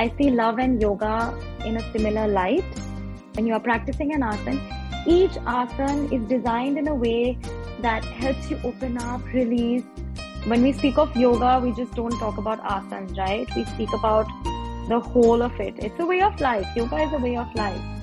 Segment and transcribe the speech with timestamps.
[0.00, 2.64] I see love and yoga in a similar light.
[3.34, 7.36] When you are practicing an asana, each asana is designed in a way
[7.82, 9.84] that helps you open up, release.
[10.46, 13.46] When we speak of yoga, we just don't talk about asanas, right?
[13.54, 14.26] We speak about
[14.88, 15.74] the whole of it.
[15.78, 16.66] It's a way of life.
[16.74, 17.99] Yoga is a way of life.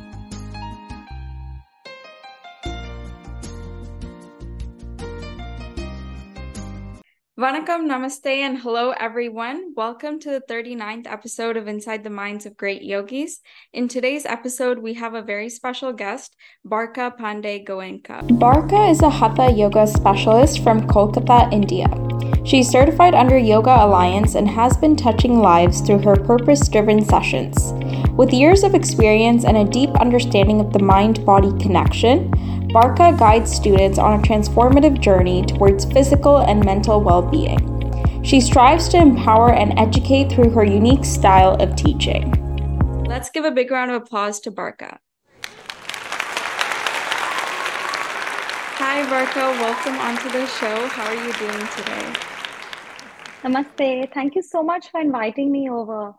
[7.40, 9.72] Vanakkam, namaste, and hello everyone.
[9.76, 13.42] Welcome to the 39th episode of Inside the Minds of Great Yogis.
[13.74, 18.28] In today's episode, we have a very special guest, Barkha Pandey Goenka.
[18.40, 21.86] Barkha is a Hatha yoga specialist from Kolkata, India.
[22.44, 27.72] She's certified under Yoga Alliance and has been touching lives through her purpose driven sessions.
[28.14, 32.34] With years of experience and a deep understanding of the mind body connection,
[32.74, 37.58] Barkha guides students on a transformative journey towards physical and mental well being.
[38.26, 42.34] She strives to empower and educate through her unique style of teaching.
[43.08, 44.98] Let's give a big round of applause to Barkha.
[48.80, 49.50] Hi, Barkha.
[49.62, 50.88] Welcome onto the show.
[50.88, 52.14] How are you doing today?
[53.44, 54.14] Namaste.
[54.14, 56.10] Thank you so much for inviting me over.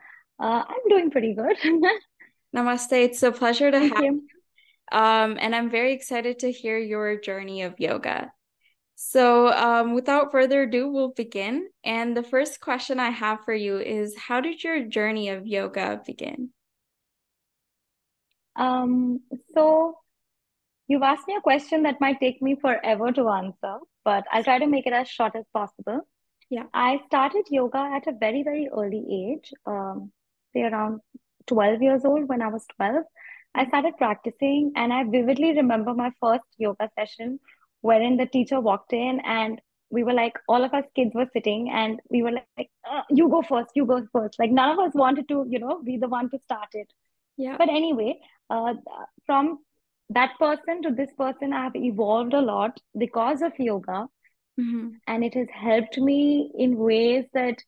[0.40, 1.58] Uh, I'm doing pretty good.
[2.56, 2.92] Namaste.
[2.92, 4.22] It's a pleasure to Thank have you.
[4.90, 8.32] Um, and I'm very excited to hear your journey of yoga.
[9.00, 11.68] So, um, without further ado, we'll begin.
[11.84, 16.00] And the first question I have for you is How did your journey of yoga
[16.04, 16.50] begin?
[18.56, 19.20] Um,
[19.54, 19.98] so
[20.88, 24.58] you've asked me a question that might take me forever to answer, but I'll try
[24.58, 26.00] to make it as short as possible.
[26.50, 26.64] Yeah.
[26.74, 30.10] I started yoga at a very, very early age, um,
[30.52, 31.00] say around
[31.46, 33.04] 12 years old when I was 12.
[33.54, 37.40] I started practicing, and I vividly remember my first yoga session
[37.80, 39.60] wherein the teacher walked in and
[39.90, 43.12] we were like, all of us kids were sitting, and we were like, uh, you
[43.12, 44.22] go first, you go first.
[44.22, 46.88] Like, none of us wanted to, you know, be the one to start it.
[47.36, 47.56] Yeah.
[47.56, 48.74] But anyway, uh,
[49.26, 49.58] from
[50.10, 54.08] that person to this person, I have evolved a lot because of yoga,
[54.58, 55.00] Mhm.
[55.06, 57.62] and it has helped me in ways that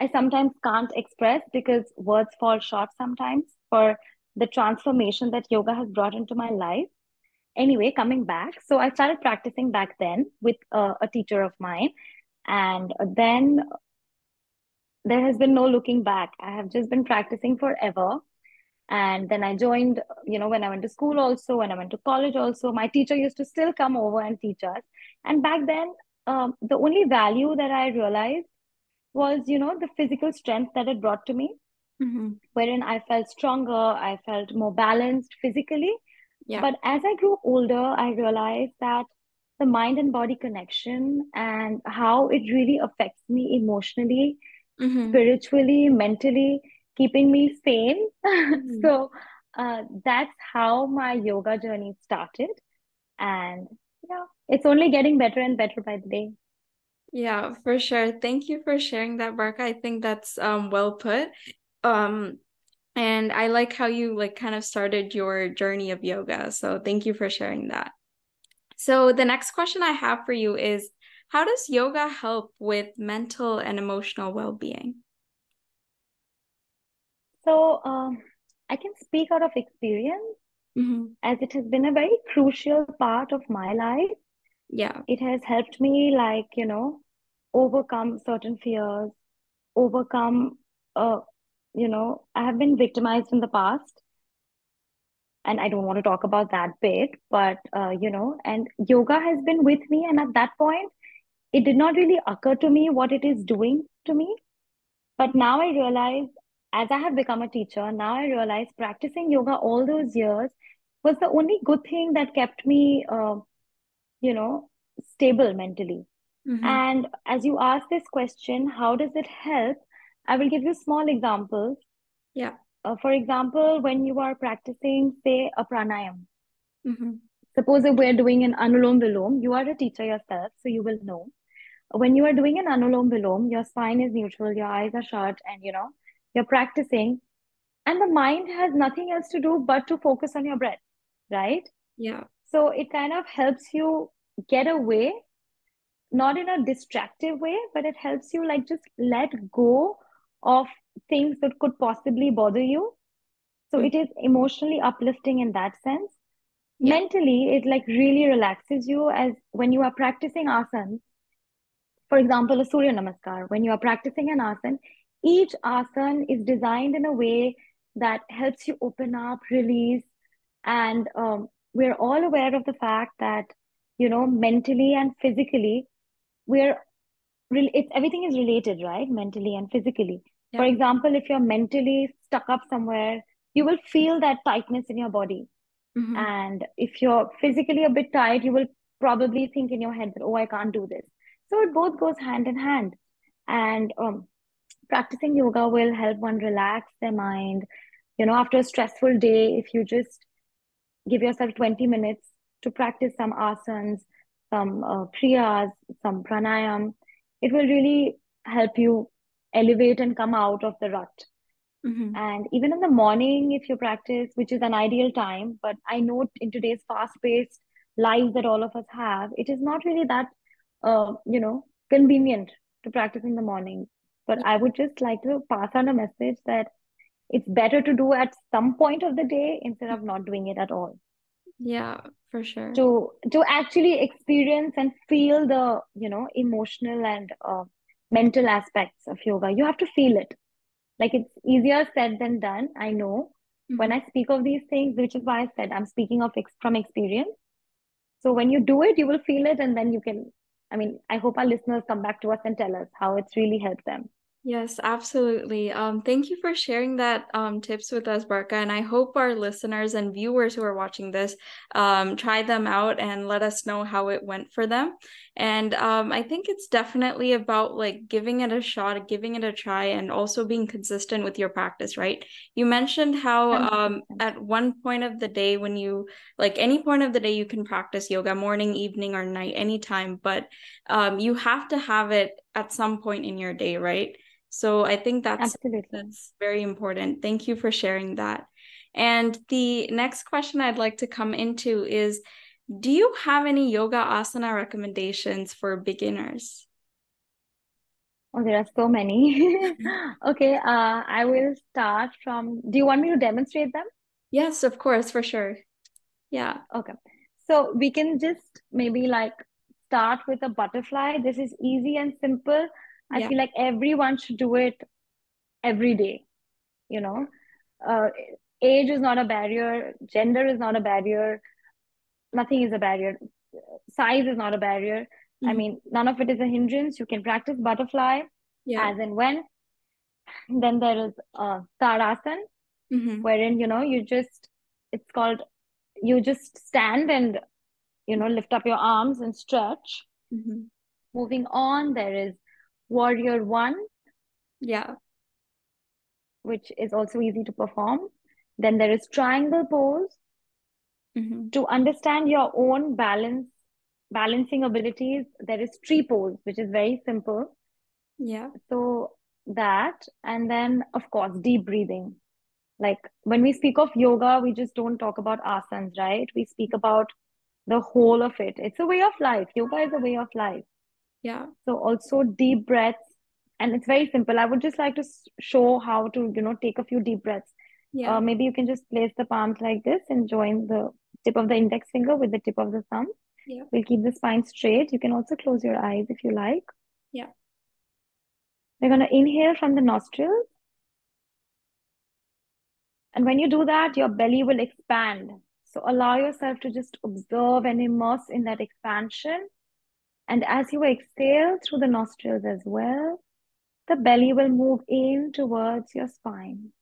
[0.00, 3.96] I sometimes can't express because words fall short sometimes for
[4.36, 6.86] the transformation that yoga has brought into my life.
[7.56, 11.90] Anyway, coming back, so I started practicing back then with uh, a teacher of mine,
[12.46, 13.60] and then
[15.04, 16.32] there has been no looking back.
[16.40, 18.18] I have just been practicing forever.
[18.90, 21.90] And then I joined, you know, when I went to school also, when I went
[21.92, 24.82] to college also, my teacher used to still come over and teach us.
[25.24, 25.92] And back then,
[26.26, 28.46] um, the only value that I realized
[29.14, 31.54] was, you know, the physical strength that it brought to me,
[32.02, 32.38] Mhm.
[32.52, 35.94] wherein I felt stronger, I felt more balanced physically.
[36.46, 36.60] Yeah.
[36.60, 39.06] But as I grew older, I realized that
[39.58, 44.38] the mind and body connection and how it really affects me emotionally,
[44.80, 45.08] Mhm.
[45.10, 46.60] spiritually, mentally,
[46.96, 48.08] keeping me sane.
[48.24, 48.80] Mhm.
[48.82, 49.10] So
[49.56, 52.50] uh, that's how my yoga journey started.
[53.18, 53.68] And
[54.08, 56.32] yeah, it's only getting better and better by the day.
[57.12, 58.18] Yeah, for sure.
[58.20, 59.62] Thank you for sharing that, Barkha.
[59.62, 61.28] I think that's um well put.
[61.84, 62.38] Um,
[62.96, 66.50] and I like how you like kind of started your journey of yoga.
[66.52, 67.92] So thank you for sharing that.
[68.76, 70.90] So the next question I have for you is
[71.28, 74.96] how does yoga help with mental and emotional well-being?
[77.44, 78.18] So um,
[78.70, 80.38] I can speak out of experience
[80.76, 81.14] Mhm.
[81.22, 84.10] as it has been a very crucial part of my life.
[84.68, 85.02] Yeah.
[85.06, 87.00] It has helped me, like, you know,
[87.52, 89.10] overcome certain fears,
[89.76, 90.58] overcome,
[90.96, 91.20] uh,
[91.74, 94.02] you know, I have been victimized in the past,
[95.44, 99.18] and I don't want to talk about that bit, but, uh, you know, and yoga
[99.20, 100.06] has been with me.
[100.08, 100.90] And at that point,
[101.52, 104.36] it did not really occur to me what it is doing to me.
[105.18, 106.28] But now I realize,
[106.72, 110.50] as I have become a teacher, now I realize practicing yoga all those years
[111.02, 113.36] was the only good thing that kept me, uh,
[114.20, 114.68] you know,
[115.12, 116.06] stable mentally.
[116.46, 116.64] Mhm.
[116.64, 119.78] And as you ask this question, how does it help?
[120.26, 121.78] I will give you small examples.
[122.34, 122.54] Yeah.
[122.84, 126.26] Uh, for example, when you are practicing, say, a pranayam,
[126.86, 127.20] Mhm.
[127.54, 130.98] suppose if we're doing an anulom vilom, you are a teacher yourself, so you will
[131.02, 131.28] know.
[131.90, 135.38] When you are doing an anulom vilom, your spine is neutral, your eyes are shut,
[135.46, 135.90] and you know,
[136.34, 137.20] you're practicing,
[137.86, 140.80] and the mind has nothing else to do but to focus on your breath,
[141.30, 141.68] right?
[141.96, 142.24] Yeah.
[142.46, 144.10] So it kind of helps you
[144.48, 145.14] get away
[146.12, 149.98] not in a distractive way, but it helps you like just let go
[150.44, 150.68] of
[151.08, 152.96] things that could possibly bother you.
[153.70, 153.86] So Mm.
[153.88, 156.16] it is emotionally uplifting in that sense.
[156.80, 157.00] Yeah.
[157.00, 161.00] Mentally, it like really relaxes you as when you are practicing asanas.
[162.08, 164.78] For example, a Surya Namaskar, when you are practicing an asana,
[165.24, 167.56] each asana is designed in a way
[167.96, 170.04] that helps you open up, release,
[170.64, 173.46] and um, we're all aware of the fact that
[173.98, 175.86] you know mentally and physically
[176.46, 176.76] we're
[177.50, 179.08] it's everything is related, right?
[179.10, 180.22] Mentally and physically.
[180.54, 180.60] Yeah.
[180.60, 183.24] For example, if you're mentally stuck up somewhere,
[183.54, 185.48] you will feel that tightness in your body.
[185.98, 186.16] Mm-hmm.
[186.16, 188.66] And if you're physically a bit tight, you will
[189.00, 191.04] probably think in your head that, oh, I can't do this.
[191.50, 192.94] So it both goes hand in hand.
[193.48, 194.28] And um,
[194.88, 197.64] practicing yoga will help one relax their mind.
[198.16, 200.24] You know, after a stressful day, if you just
[201.08, 202.26] give yourself 20 minutes
[202.62, 204.00] to practice some asanas,
[204.50, 205.70] some uh, kriyas,
[206.02, 206.94] some pranayam,
[207.42, 209.08] it will really help you
[209.54, 211.24] elevate and come out of the rut.
[211.86, 212.16] Mm-hmm.
[212.16, 216.00] And even in the morning, if you practice, which is an ideal time, but I
[216.00, 217.60] know in today's fast paced
[217.96, 220.26] lives that all of us have, it is not really that,
[220.82, 222.50] uh, you know, convenient
[222.84, 223.86] to practice in the morning.
[224.26, 224.38] But.
[224.44, 226.68] I would just like to pass on a message that
[227.28, 230.56] it's better to do at some point of the day instead of not doing it
[230.56, 230.98] at all.
[231.58, 232.72] Yeah, for sure.
[232.74, 237.64] To to actually experience and feel the you know emotional and uh,
[238.10, 240.34] mental aspects of yoga, you have to feel it.
[240.98, 243.30] Like it's easier said than done i know.
[243.70, 243.78] Mm-hmm.
[243.78, 246.52] when i speak of these things which is why i said i'm speaking of ex-
[246.60, 247.34] from experience.
[248.22, 250.32] So when you do it you will feel it and then you can
[250.70, 253.36] i mean i hope our listeners come back to us and tell us how it's
[253.36, 254.08] really helped them
[254.46, 255.72] Yes, absolutely.
[255.72, 258.56] Um, thank you for sharing that um, tips with us, Barkha.
[258.56, 261.34] And I hope our listeners and viewers who are watching this
[261.74, 264.96] um, try them out and let us know how it went for them.
[265.34, 269.52] And um, I think it's definitely about like giving it a shot, giving it a
[269.52, 272.22] try, and also being consistent with your practice, right?
[272.54, 276.06] You mentioned how um, at one point of the day, when you
[276.36, 280.20] like any point of the day, you can practice yoga morning, evening, or night, anytime,
[280.22, 280.48] but
[280.90, 284.14] um, you have to have it at some point in your day, right?
[284.54, 285.88] So I think that's Absolutely.
[285.90, 287.22] that's very important.
[287.22, 288.46] Thank you for sharing that.
[288.94, 292.22] And the next question I'd like to come into is
[292.70, 296.68] do you have any yoga asana recommendations for beginners?
[298.32, 299.74] Oh, there are so many.
[300.28, 302.60] okay, uh, I will start from.
[302.70, 303.86] Do you want me to demonstrate them?
[304.30, 305.56] Yes, of course, for sure.
[306.30, 306.58] Yeah.
[306.72, 306.92] Okay.
[307.48, 309.34] So we can just maybe like
[309.88, 311.18] start with a butterfly.
[311.24, 312.68] This is easy and simple.
[313.14, 313.28] I yeah.
[313.28, 314.80] feel like everyone should do it
[315.62, 316.24] every day.
[316.88, 317.26] You know,
[317.88, 318.08] uh,
[318.62, 321.40] age is not a barrier, gender is not a barrier,
[322.32, 323.16] nothing is a barrier,
[323.90, 325.00] size is not a barrier.
[325.00, 325.48] Mm-hmm.
[325.48, 326.98] I mean, none of it is a hindrance.
[326.98, 328.22] You can practice butterfly
[328.64, 328.90] yeah.
[328.90, 329.44] as and when.
[330.48, 332.36] Then there is uh, Tadasana,
[332.92, 333.22] mm-hmm.
[333.22, 334.48] wherein you know you just
[334.92, 335.42] it's called
[336.02, 337.38] you just stand and
[338.06, 340.04] you know lift up your arms and stretch.
[340.32, 340.62] Mm-hmm.
[341.14, 342.34] Moving on, there is
[342.88, 343.74] warrior one
[344.60, 344.94] yeah.
[346.42, 348.00] which is also easy to perform.
[348.58, 350.16] Then there is triangle pose
[351.16, 351.48] mm-hmm.
[351.50, 353.46] to understand your own balance
[354.10, 357.56] balancing abilities there is tree pose which is very simple.
[358.18, 358.50] Yeah.
[358.68, 359.12] So
[359.46, 362.14] that and then of course deep breathing.
[362.78, 366.28] Like when we speak of yoga we just don't talk about asanas right?
[366.34, 367.10] We speak about
[367.66, 368.54] the whole of it.
[368.58, 369.48] It's a way of life.
[369.56, 370.64] Yoga is a way of life
[371.24, 371.46] yeah.
[371.64, 372.98] So also deep breaths.
[373.58, 374.38] And it's very simple.
[374.38, 375.04] I would just like to
[375.40, 377.50] show how to, you know, take a few deep breaths.
[377.92, 378.16] Yeah.
[378.16, 380.90] Uh, maybe you can just place the palms like this and join the
[381.24, 383.06] tip of the index finger with the tip of the thumb.
[383.46, 383.62] Yeah.
[383.72, 384.92] We'll keep the spine straight.
[384.92, 386.64] You can also close your eyes if you like.
[387.12, 387.28] Yeah.
[388.80, 390.46] We're going to inhale from the nostrils.
[393.14, 395.30] And when you do that, your belly will expand.
[395.64, 399.48] So allow yourself to just observe and immerse in that expansion.
[400.28, 403.20] And as you exhale through the nostrils as well,
[403.88, 406.72] the belly will move in towards your spine.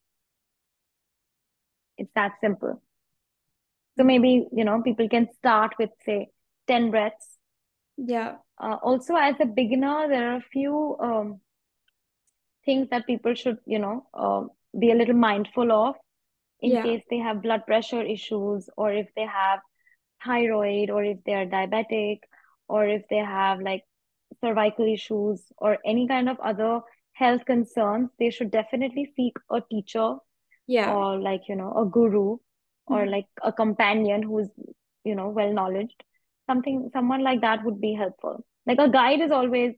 [1.99, 2.81] It's that simple.
[3.99, 6.29] So maybe, you know, people can start with, say,
[6.69, 7.39] 10 breaths.
[7.97, 8.37] Yeah.
[8.59, 11.41] Uh, also, as a beginner, there are a few um,
[12.65, 14.45] things that people should, you know, uh,
[14.79, 15.97] be a little mindful of
[16.63, 16.83] in yeah.
[16.83, 19.61] case they have blood pressure issues or if they have
[20.25, 22.21] thyroid or if they are diabetic
[22.73, 23.85] or if they have like
[24.41, 26.81] cervical issues or any kind of other
[27.12, 30.14] health concerns, they should definitely seek a teacher
[30.67, 30.93] yeah.
[30.93, 32.95] or like, you know, a guru mm-hmm.
[32.95, 34.49] or like a companion who's,
[35.05, 36.02] you know, well knowledged.
[36.49, 38.45] Something, someone like that would be helpful.
[38.67, 39.75] Like a guide is always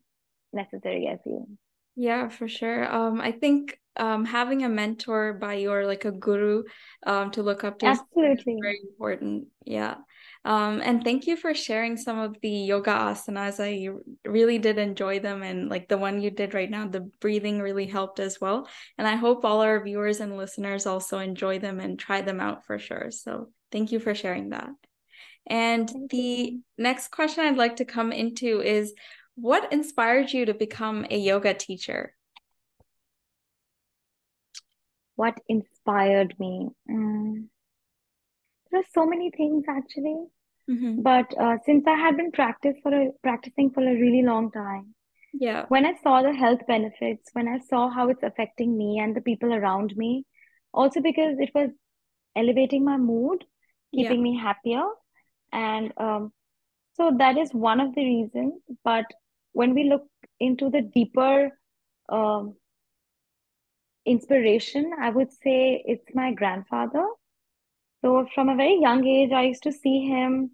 [0.52, 1.48] necessary, I feel.
[1.96, 2.80] Yeah, for sure.
[2.92, 6.64] Um, I think um having a mentor by your like a guru
[7.06, 9.46] um to look up to absolutely very important.
[9.64, 9.96] Yeah.
[10.44, 13.58] Um, and thank you for sharing some of the yoga asanas.
[13.58, 13.88] I
[14.28, 15.42] really did enjoy them.
[15.42, 18.68] And like the one you did right now, the breathing really helped as well.
[18.98, 22.66] And I hope all our viewers and listeners also enjoy them and try them out
[22.66, 23.10] for sure.
[23.10, 24.70] So thank you for sharing that.
[25.46, 28.92] And the next question I'd like to come into is
[29.36, 32.14] what inspired you to become a yoga teacher?
[35.16, 36.70] What inspired me?
[36.90, 37.48] Mm.
[38.74, 40.16] There are so many things actually.
[40.68, 41.02] Mm-hmm.
[41.02, 44.94] But uh, since I had been practice for a, practicing for a really long time,
[45.32, 49.14] yeah, when I saw the health benefits, when I saw how it's affecting me and
[49.14, 50.24] the people around me,
[50.72, 51.70] also because it was
[52.34, 53.44] elevating my mood,
[53.94, 54.22] keeping yeah.
[54.22, 54.82] me happier,
[55.52, 56.32] and um,
[56.94, 58.54] so that is one of the reasons.
[58.82, 59.04] But
[59.52, 60.08] when we look
[60.40, 61.50] into the deeper
[62.08, 62.56] um,
[64.04, 67.06] inspiration, I would say it's my grandfather
[68.04, 70.50] so from a very young age, I used to see him,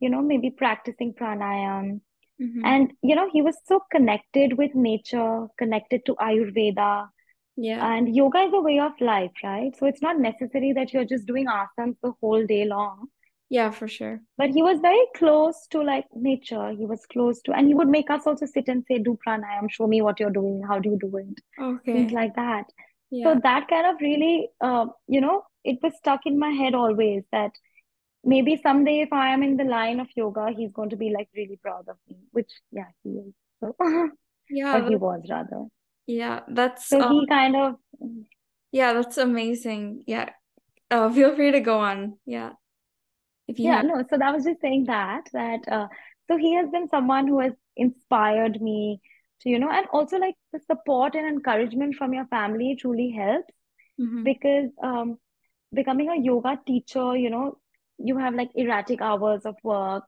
[0.00, 2.00] you know, maybe practicing pranayam.
[2.40, 2.64] Mm-hmm.
[2.64, 7.08] And, you know, he was so connected with nature, connected to Ayurveda.
[7.56, 7.86] Yeah.
[7.86, 9.76] And yoga is a way of life, right?
[9.78, 13.08] So it's not necessary that you're just doing asanas the whole day long.
[13.50, 14.20] Yeah, for sure.
[14.38, 16.70] But he was very close to like nature.
[16.70, 19.70] He was close to, and he would make us also sit and say, do pranayam,
[19.70, 20.62] show me what you're doing.
[20.66, 21.62] How do you do it?
[21.62, 21.92] Okay.
[21.92, 22.64] Things like that.
[23.10, 23.34] Yeah.
[23.34, 27.24] So that kind of really, uh, you know, it was stuck in my head always
[27.32, 27.52] that
[28.22, 31.28] maybe someday if I am in the line of yoga, he's going to be like
[31.34, 33.34] really proud of me, which yeah, he is.
[33.60, 33.74] So
[34.50, 35.64] yeah, or he was rather.
[36.06, 37.76] Yeah, that's so um, he kind of
[38.72, 40.04] yeah, that's amazing.
[40.06, 40.30] Yeah.
[40.90, 42.18] Uh, feel free to go on.
[42.26, 42.50] Yeah.
[43.48, 43.86] If you yeah, have...
[43.86, 45.88] no, so that was just saying that that uh
[46.28, 49.00] so he has been someone who has inspired me
[49.40, 53.52] to, you know, and also like the support and encouragement from your family truly helps
[54.00, 54.22] mm-hmm.
[54.22, 55.18] because um
[55.74, 57.58] becoming a yoga teacher, you know,
[57.98, 60.04] you have like erratic hours of work,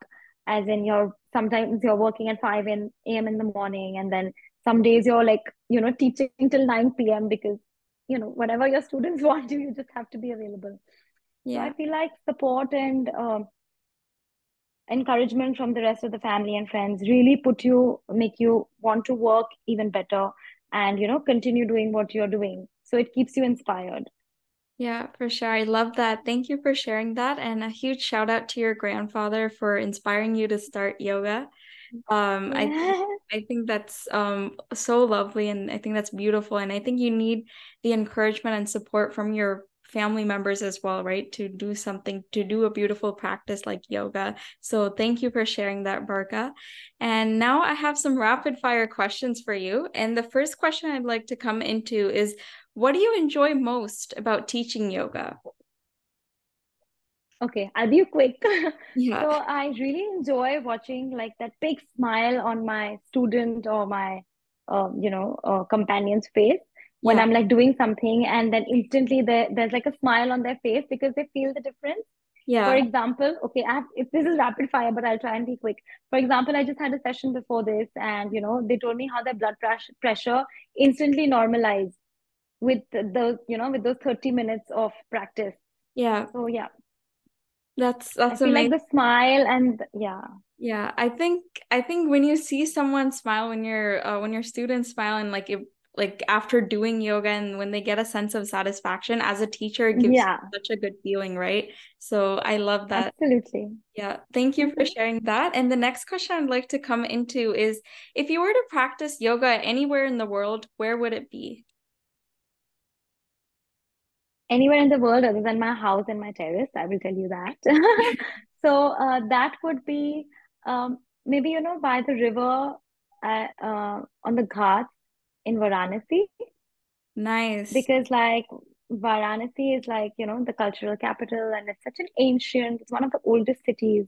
[0.47, 3.29] as in you're sometimes you're working at 5 a.m.
[3.29, 4.33] in the morning, and then
[4.65, 7.29] some days you're like, you know, teaching till 9 p.m.
[7.29, 7.59] because,
[8.09, 10.79] you know, whatever your students want you, you just have to be available.
[11.45, 11.65] Yeah.
[11.65, 13.41] So I feel like support and uh,
[14.91, 19.05] encouragement from the rest of the family and friends really put you, make you want
[19.07, 20.31] to work even better
[20.73, 22.67] and, you know, continue doing what you're doing.
[22.83, 24.11] So it keeps you inspired.
[24.79, 25.51] Yeah, for sure.
[25.51, 26.25] I love that.
[26.27, 27.39] Thank you for sharing that.
[27.39, 31.49] And a huge shout out to your grandfather for inspiring you to start yoga.
[32.11, 32.59] Um, yeah.
[32.59, 36.59] I think, I think that's um so lovely and I think that's beautiful.
[36.59, 37.47] And I think you need
[37.83, 41.31] the encouragement and support from your family members as well, right?
[41.33, 44.35] To do something, to do a beautiful practice like yoga.
[44.61, 46.53] So thank you for sharing that, Barkha.
[47.01, 49.89] And now I have some rapid fire questions for you.
[49.95, 52.35] And the first question I'd like to come into is
[52.77, 55.41] what do you enjoy most about teaching yoga?
[57.41, 58.37] Okay, I'll be quick.
[58.95, 59.23] Yeah.
[59.23, 64.21] so I really enjoy watching like that big smile on my student or my,
[64.69, 66.61] uh, you know, uh, companion's face
[67.01, 67.23] when yeah.
[67.23, 70.85] I'm like doing something, and then instantly there, there's like a smile on their face
[70.91, 72.05] because they feel the difference.
[72.47, 72.67] Yeah.
[72.67, 75.57] For example, okay, I have, if this is rapid fire, but I'll try and be
[75.57, 75.77] quick.
[76.11, 79.09] For example, I just had a session before this, and you know, they told me
[79.13, 79.55] how their blood
[80.03, 80.45] pressure
[80.79, 81.97] instantly normalized
[82.61, 85.55] with those you know with those 30 minutes of practice.
[85.95, 86.27] Yeah.
[86.33, 86.69] So yeah.
[87.77, 88.71] That's that's I amazing.
[88.71, 90.23] like the smile and yeah.
[90.59, 94.43] Yeah i think i think when you see someone smile when you're uh, when your
[94.43, 95.61] students smile and like it
[95.95, 99.89] like after doing yoga and when they get a sense of satisfaction as a teacher
[99.89, 100.39] it gives yeah.
[100.53, 101.71] such a good feeling right?
[101.99, 103.15] So i love that.
[103.21, 103.73] Absolutely.
[103.95, 105.55] Yeah thank you for sharing that.
[105.55, 107.83] And the next question i'd like to come into is
[108.15, 111.67] if you were to practice yoga anywhere in the world where would it be
[114.49, 116.71] anywhere in the world other than my house and my terrace.
[116.77, 117.57] I will tell you that.
[118.65, 120.27] so uh, that would be
[120.67, 122.75] um, maybe you know by the river
[123.25, 124.89] uh, uh, on the Ghats
[125.45, 126.25] in Varanasi.
[127.15, 127.73] Nice.
[127.73, 128.47] Because like
[128.93, 132.81] Varanasi is like you know the cultural capital, and it's such an ancient.
[132.81, 134.07] It's one of the oldest cities,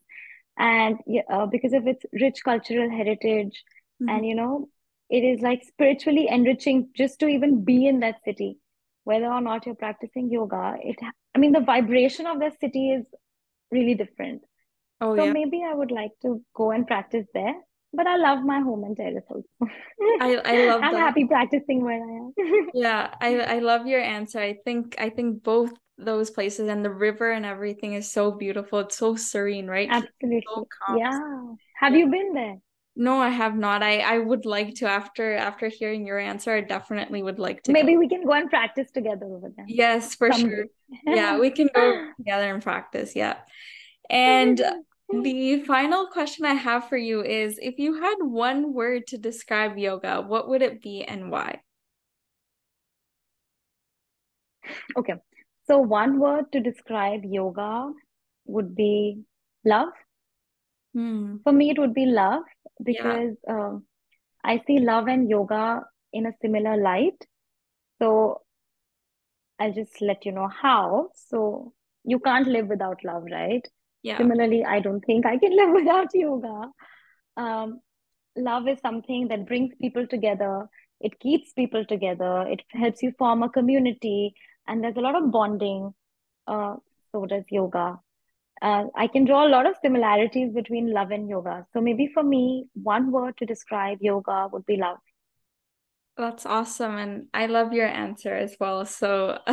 [0.58, 0.98] and
[1.30, 3.64] uh, because of its rich cultural heritage,
[4.00, 4.08] mm-hmm.
[4.08, 4.68] and you know
[5.10, 8.58] it is like spiritually enriching just to even be in that city
[9.08, 10.96] whether or not you're practicing yoga it
[11.34, 13.04] i mean the vibration of the city is
[13.70, 14.42] really different.
[15.00, 15.32] Oh so yeah.
[15.32, 17.54] maybe i would like to go and practice there
[17.92, 19.48] but i love my home and terrace also
[20.20, 21.00] i i love i'm that.
[21.06, 22.32] happy practicing where i am.
[22.86, 24.40] Yeah i i love your answer.
[24.40, 28.80] I think i think both those places and the river and everything is so beautiful.
[28.80, 29.88] It's so serene right?
[29.90, 30.44] Absolutely.
[30.52, 31.18] So yeah.
[31.80, 31.98] Have yeah.
[31.98, 32.58] you been there
[32.98, 33.82] no, I have not.
[33.82, 36.52] I I would like to after after hearing your answer.
[36.52, 37.72] I definitely would like to.
[37.72, 38.00] Maybe go.
[38.00, 39.64] we can go and practice together over there.
[39.68, 40.56] Yes, for Someday.
[40.56, 40.66] sure.
[41.06, 43.14] yeah, we can go together and practice.
[43.14, 43.36] Yeah.
[44.10, 44.60] And
[45.10, 49.78] The final question I have for you is if you had one word to describe
[49.78, 51.60] yoga, what would it be and why?
[54.98, 55.14] Okay.
[55.66, 57.92] So one word to describe yoga
[58.44, 59.22] would be
[59.64, 59.88] love.
[60.98, 61.36] Hmm.
[61.44, 62.42] For me, it would be love
[62.80, 62.84] Yeah.
[62.84, 63.84] because um,
[64.42, 67.24] I see love and yoga in a similar light.
[68.00, 68.40] So
[69.60, 71.10] I'll just let you know how.
[71.14, 71.72] So
[72.04, 73.64] you can't live without love, right?
[74.02, 74.18] Yeah.
[74.18, 76.72] Similarly, I don't think I can live without yoga.
[77.36, 77.80] Um,
[78.36, 80.68] love is something that brings people together.
[81.00, 82.42] It keeps people together.
[82.48, 84.34] It helps you form a community,
[84.66, 85.94] and there's a lot of bonding.
[86.48, 86.76] Uh,
[87.12, 88.00] so does yoga.
[88.62, 91.66] Uh, I can draw a lot of similarities between love and yoga.
[91.72, 94.98] So maybe for me, one word to describe yoga would be love.
[96.16, 96.96] That's awesome.
[96.96, 98.84] And I love your answer as well.
[98.84, 99.38] So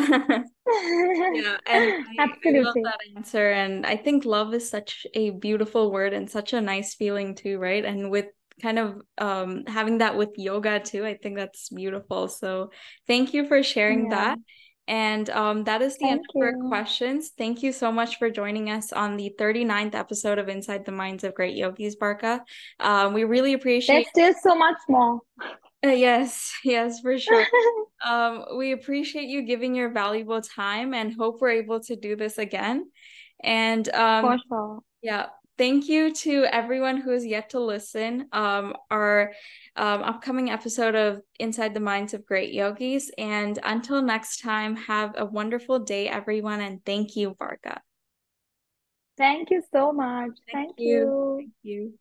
[1.32, 2.16] yeah, and I,
[2.48, 2.84] I love Absolutely.
[2.84, 3.52] that answer.
[3.52, 7.60] And I think love is such a beautiful word and such a nice feeling too,
[7.60, 7.84] right?
[7.84, 8.28] And with
[8.62, 12.28] kind of um having that with yoga too, I think that's beautiful.
[12.30, 12.72] So
[13.08, 14.10] thank you for sharing Yeah.
[14.10, 14.40] that.
[14.88, 17.32] And um, that is the end Thank of our questions.
[17.38, 21.24] Thank you so much for joining us on the 39th episode of Inside the Minds
[21.24, 22.42] of Great Yogis, Barkha.
[22.80, 25.22] Um, we really appreciate There's still so much more.
[25.84, 27.46] uh, yes, yes, for sure.
[28.06, 32.38] Um, we appreciate you giving your valuable time and hope we're able to do this
[32.38, 32.92] again.
[33.44, 34.80] And um, For sure.
[35.02, 38.28] yeah, thank you to everyone who has yet to listen.
[38.32, 39.34] Um, our
[39.76, 43.12] um, upcoming episode of Inside the Minds of Great Yogis.
[43.18, 46.62] And until next time, have a wonderful day, everyone.
[46.62, 47.80] And thank you, Barkha.
[49.18, 50.32] Thank you so much.
[50.52, 50.88] Thank Thank you.
[50.88, 51.36] you.
[51.40, 51.94] Thank you.